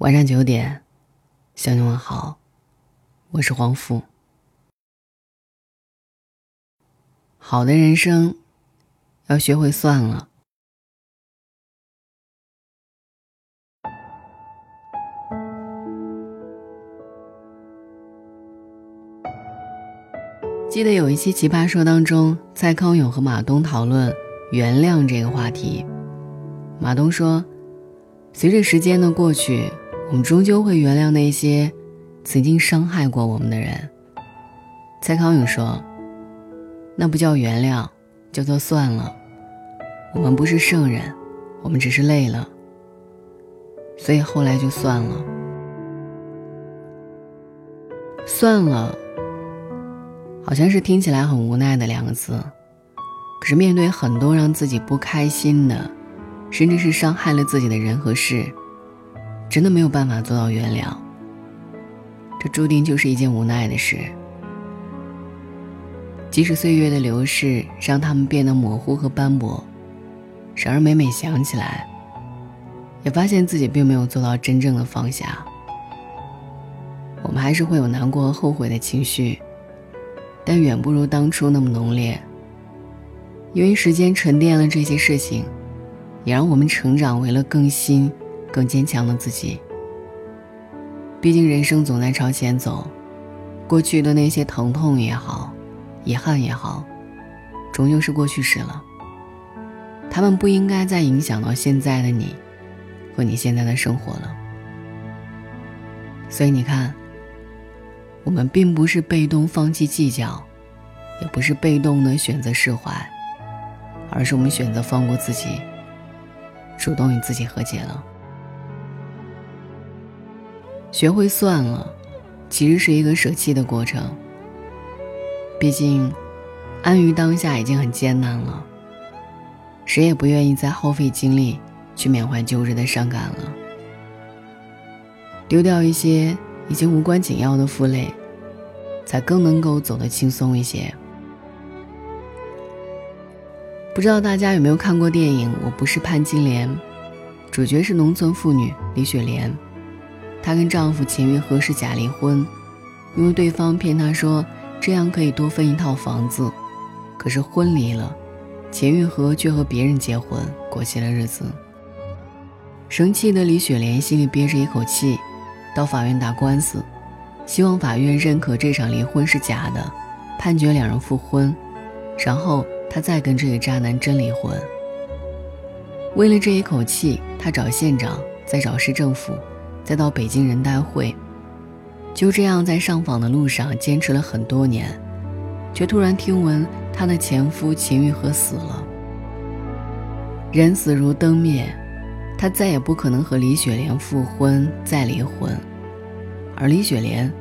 [0.00, 0.82] 晚上九点，
[1.54, 2.38] 向你问好，
[3.32, 4.00] 我是黄富。
[7.36, 8.34] 好的人生，
[9.26, 10.28] 要学会算了。
[20.70, 24.10] 记得有一期《奇葩说》当中，蔡康永和马东讨论
[24.50, 25.84] 原谅这个话题。
[26.80, 27.44] 马东说
[28.32, 29.70] ：“随着时间的过去。”
[30.10, 31.72] 我们终究会原谅那些
[32.24, 33.88] 曾经伤害过我们的人。
[35.00, 35.80] 蔡康永说
[36.98, 37.88] ：“那不叫原谅，
[38.32, 39.14] 叫做算了。
[40.12, 41.00] 我们不是圣人，
[41.62, 42.46] 我们只是累了，
[43.96, 45.24] 所以后来就算了。
[48.26, 48.92] 算了，
[50.44, 52.32] 好像是听起来很无奈的两个字。
[53.40, 55.88] 可是面对很多让自己不开心的，
[56.50, 58.44] 甚至是伤害了自己的人和事。”
[59.50, 60.96] 真的没有办法做到原谅，
[62.38, 63.98] 这注定就是一件无奈的事。
[66.30, 69.62] 即使岁月的流逝让他们变得模糊和斑驳，
[70.54, 71.84] 然而每每想起来，
[73.02, 75.44] 也发现自己并没有做到真正的放下。
[77.24, 79.40] 我们还是会有难过和后悔的情绪，
[80.44, 82.16] 但远不如当初那么浓烈。
[83.52, 85.44] 因为时间沉淀了这些事情，
[86.22, 88.08] 也让我们成长为了更新。
[88.52, 89.60] 更坚强的自己。
[91.20, 92.90] 毕竟人生总在朝前走，
[93.68, 95.52] 过去的那些疼痛也好，
[96.04, 96.84] 遗憾也好，
[97.72, 98.82] 终究是过去式了。
[100.10, 102.34] 他们不应该再影响到现在的你，
[103.16, 104.36] 和你现在的生活了。
[106.28, 106.92] 所以你看，
[108.24, 110.42] 我们并不是被动放弃计较，
[111.20, 112.90] 也不是被动的选择释怀，
[114.10, 115.60] 而是我们选择放过自己，
[116.78, 118.04] 主动与自己和解了。
[120.92, 121.86] 学会算了，
[122.48, 124.02] 其实是一个舍弃的过程。
[125.58, 126.12] 毕竟，
[126.82, 128.64] 安于当下已经很艰难了。
[129.84, 131.58] 谁也不愿意再耗费精力
[131.96, 133.52] 去缅怀旧日的伤感了。
[135.48, 136.36] 丢掉一些
[136.68, 138.12] 已经无关紧要的负累，
[139.04, 140.92] 才更能够走得轻松一些。
[143.94, 146.68] 不知道大家有没有看过电影《我不是潘金莲》，
[147.50, 149.52] 主角是农村妇女李雪莲。
[150.42, 152.46] 她跟丈夫钱玉和是假离婚，
[153.16, 154.44] 因为对方骗她说
[154.80, 156.50] 这样可以多分一套房子。
[157.18, 158.16] 可是婚离了，
[158.70, 160.40] 钱玉和却和别人结婚，
[160.70, 161.44] 过起了日子。
[162.88, 165.18] 生气的李雪莲心里憋着一口气，
[165.76, 166.82] 到法院打官司，
[167.46, 169.92] 希望法院认可这场离婚是假的，
[170.38, 171.54] 判决两人复婚，
[172.18, 174.50] 然后她再跟这个渣男真离婚。
[176.16, 179.32] 为了这一口气，她找县长，再找市政府。
[179.84, 181.14] 再到北京人代会，
[182.14, 184.88] 就这样在上访的路上坚持了很多年，
[185.72, 188.84] 却突然听闻她的前夫秦玉和死了。
[190.52, 191.72] 人死如灯灭，
[192.36, 195.56] 她再也不可能和李雪莲复婚再离婚，
[196.56, 197.32] 而李雪莲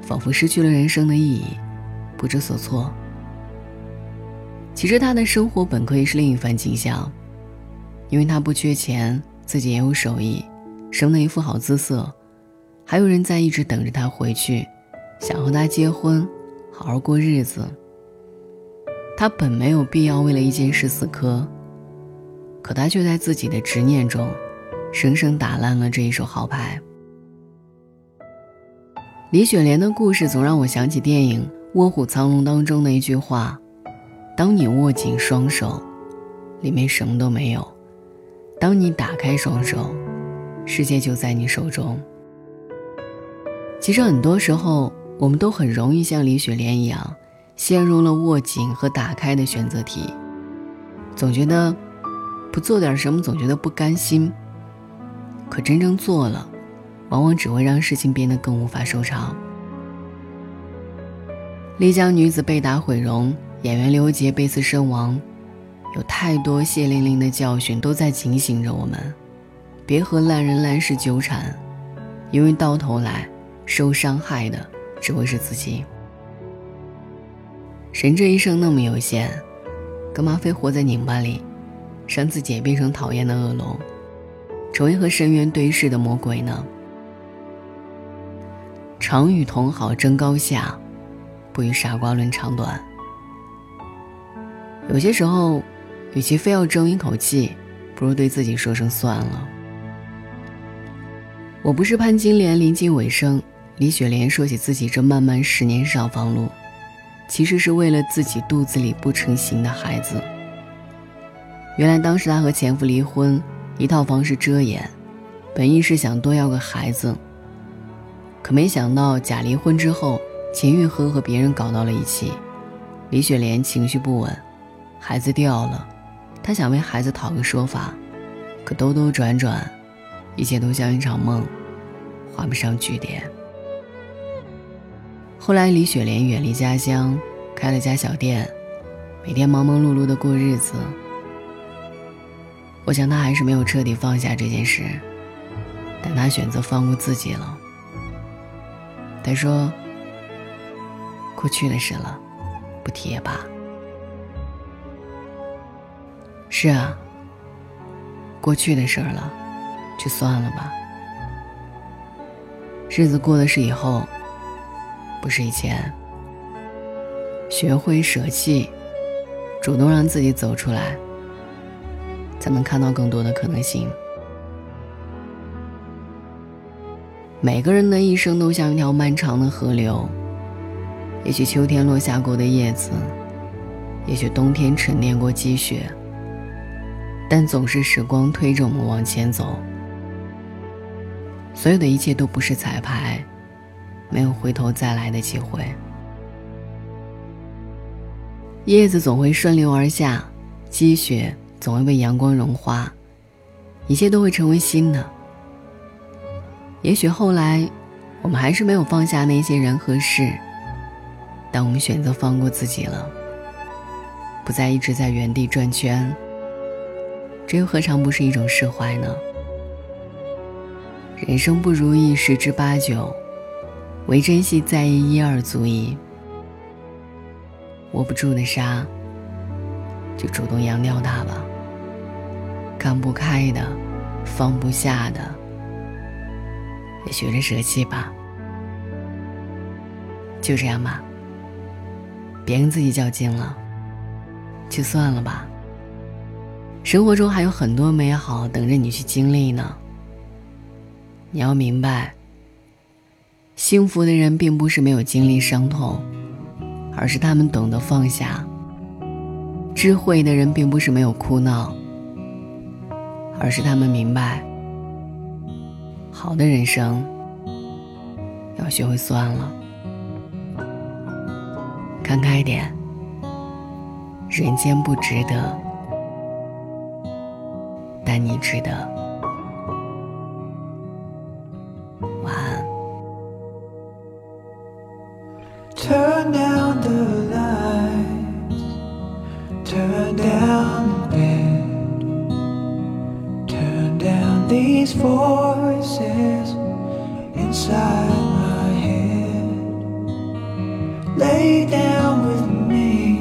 [0.00, 1.44] 仿佛失去了人生的意义，
[2.16, 2.92] 不知所措。
[4.74, 7.10] 其实她的生活本可以是另一番景象，
[8.08, 10.44] 因为她不缺钱，自己也有手艺。
[10.92, 12.08] 生了一副好姿色，
[12.84, 14.64] 还有人在一直等着他回去，
[15.18, 16.28] 想和他结婚，
[16.70, 17.66] 好好过日子。
[19.16, 21.48] 他本没有必要为了一件事死磕，
[22.60, 24.28] 可他却在自己的执念中，
[24.92, 26.78] 生生打烂了这一手好牌。
[29.30, 31.40] 李雪莲的故事总让我想起电影
[31.74, 33.58] 《卧虎藏龙》当中的一句话
[34.36, 35.82] ：“当你握紧双手，
[36.60, 37.62] 里面什么都没有；
[38.60, 39.94] 当你打开双手。”
[40.64, 42.00] 世界就在你手中。
[43.80, 47.16] 其实很多时候，我们都很容易像李雪莲一样，
[47.56, 50.08] 陷入了握紧和打开的选择题，
[51.16, 51.74] 总觉得
[52.52, 54.32] 不做点什么，总觉得不甘心。
[55.50, 56.48] 可真正做了，
[57.10, 59.36] 往往只会让事情变得更无法收场。
[61.78, 65.20] 丽江女子被打毁容，演员刘杰被刺身亡，
[65.96, 69.12] 有太多血淋淋的教训都在警醒着我们。
[69.84, 71.54] 别和烂人烂事纠缠，
[72.30, 73.28] 因为到头来
[73.66, 74.64] 受伤害的
[75.00, 75.84] 只会是自己。
[77.92, 79.30] 人这一生那么有限，
[80.14, 81.42] 干嘛非活在拧巴里，
[82.08, 83.78] 让自己也变成讨厌的恶龙，
[84.72, 86.64] 成为和深渊对视的魔鬼呢？
[88.98, 90.78] 常与同好争高下，
[91.52, 92.82] 不与傻瓜论长短。
[94.88, 95.62] 有些时候，
[96.14, 97.52] 与其非要争一口气，
[97.94, 99.48] 不如对自己说声算了。
[101.62, 103.40] 我不是潘金莲临近尾声，
[103.76, 106.48] 李雪莲说起自己这漫漫十年上房路，
[107.28, 110.20] 其实是为了自己肚子里不成形的孩子。
[111.78, 113.40] 原来当时她和前夫离婚，
[113.78, 114.90] 一套房是遮掩，
[115.54, 117.16] 本意是想多要个孩子。
[118.42, 120.20] 可没想到假离婚之后，
[120.52, 122.32] 钱玉和和别人搞到了一起，
[123.10, 124.36] 李雪莲情绪不稳，
[124.98, 125.86] 孩子掉了，
[126.42, 127.94] 她想为孩子讨个说法，
[128.64, 129.64] 可兜兜转转。
[130.36, 131.46] 一切都像一场梦，
[132.34, 133.22] 画不上句点。
[135.38, 137.18] 后来，李雪莲远离家乡，
[137.54, 138.48] 开了家小店，
[139.26, 140.74] 每天忙忙碌碌的过日子。
[142.84, 144.82] 我想，她还是没有彻底放下这件事，
[146.02, 147.58] 但她选择放过自己了。
[149.22, 149.72] 她说
[151.36, 152.18] ：“过去的事了，
[152.82, 153.38] 不提也罢。”
[156.48, 156.96] 是啊，
[158.40, 159.32] 过去的事儿了。
[160.02, 160.72] 就算了吧，
[162.90, 164.02] 日子过的是以后，
[165.22, 165.92] 不是以前。
[167.48, 168.68] 学会舍弃，
[169.62, 170.96] 主动让自己走出来，
[172.40, 173.88] 才能看到更多的可能性。
[177.40, 180.08] 每个人的一生都像一条漫长的河流，
[181.22, 182.90] 也许秋天落下过的叶子，
[184.06, 185.88] 也许冬天沉淀过积雪，
[187.30, 189.56] 但总是时光推着我们往前走。
[191.54, 193.22] 所有的一切都不是彩排，
[194.10, 195.64] 没有回头再来的机会。
[198.64, 200.24] 叶子总会顺流而下，
[200.70, 202.92] 积雪总会被阳光融化，
[203.86, 205.04] 一切都会成为新的。
[206.80, 207.68] 也许后来，
[208.22, 210.32] 我们还是没有放下那些人和事，
[211.50, 213.08] 但我们选择放过自己了，
[214.44, 216.14] 不再一直在原地转圈。
[217.46, 219.14] 这又何尝不是一种释怀呢？
[221.24, 223.14] 人生不如意十之八九，
[224.08, 225.96] 唯珍惜在意一二足矣。
[227.92, 228.84] 握不住的沙，
[230.16, 231.44] 就主动扬掉它吧。
[232.76, 233.64] 看不开的，
[234.24, 235.20] 放不下的，
[237.06, 238.12] 也学着舍弃吧。
[240.40, 241.00] 就这样吧，
[242.44, 243.56] 别跟自己较劲了，
[244.68, 245.46] 就算了吧。
[246.82, 249.76] 生活中还有很多美好等着你去经历呢。
[251.34, 252.12] 你要明白，
[253.56, 255.98] 幸福的人并不是没有经历伤痛，
[256.94, 258.44] 而是他们懂得放下；
[259.74, 261.74] 智慧的人并不是没有哭闹，
[263.40, 264.44] 而是他们明白，
[266.10, 267.02] 好的人生
[268.58, 269.50] 要学会算了。
[272.02, 272.70] 看开点，
[274.28, 275.58] 人间不值得，
[278.04, 279.01] 但你值得。
[289.72, 291.64] Turn down the bed,
[293.48, 296.50] turn down these voices
[297.34, 299.48] inside my head.
[301.16, 303.16] Lay down with me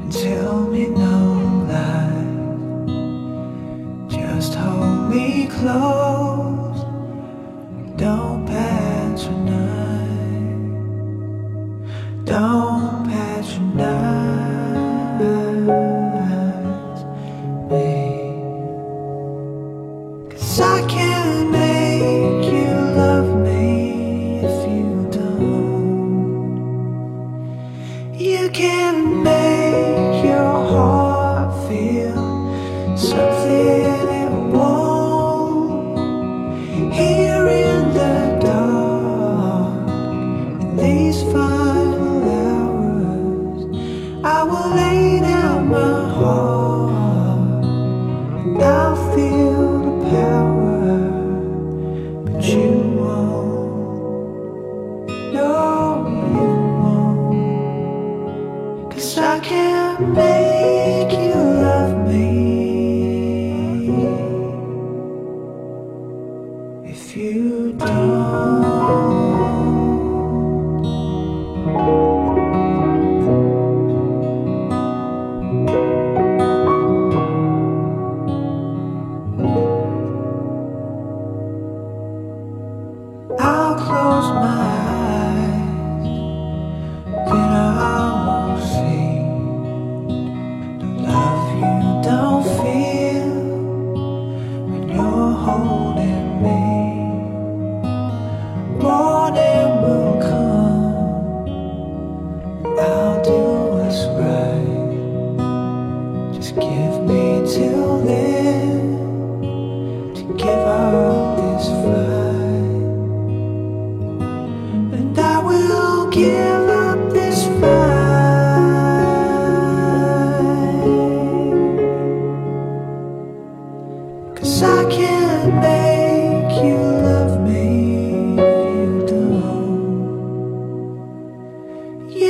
[0.00, 1.18] and tell me no
[1.72, 2.28] lie.
[4.06, 6.07] Just hold me close,
[58.98, 60.57] Cause I can't make
[83.88, 84.66] close my
[85.00, 86.04] eyes,
[87.28, 89.12] then I'll see
[90.78, 91.76] the love you
[92.08, 93.32] don't feel
[94.68, 96.64] when you're holding me.
[98.84, 101.48] Morning will come,
[102.78, 103.40] I'll do
[103.72, 104.82] what's right.
[106.34, 107.22] Just give me
[107.54, 108.80] till then
[110.14, 111.17] to give up.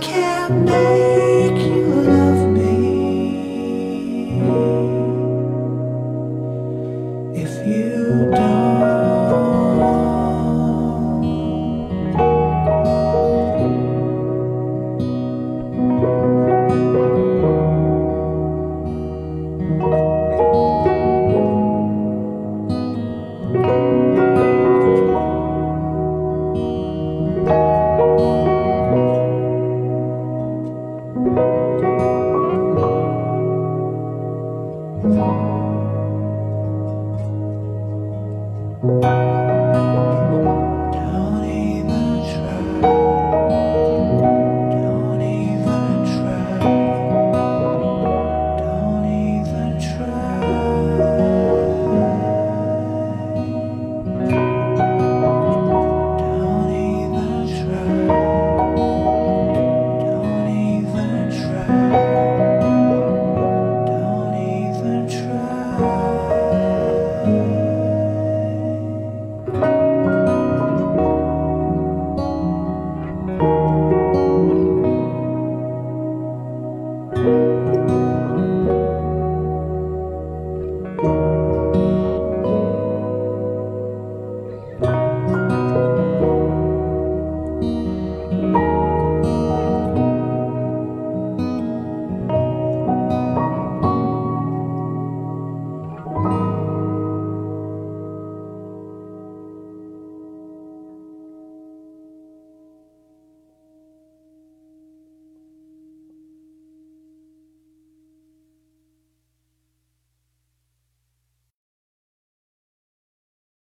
[0.00, 1.05] can't make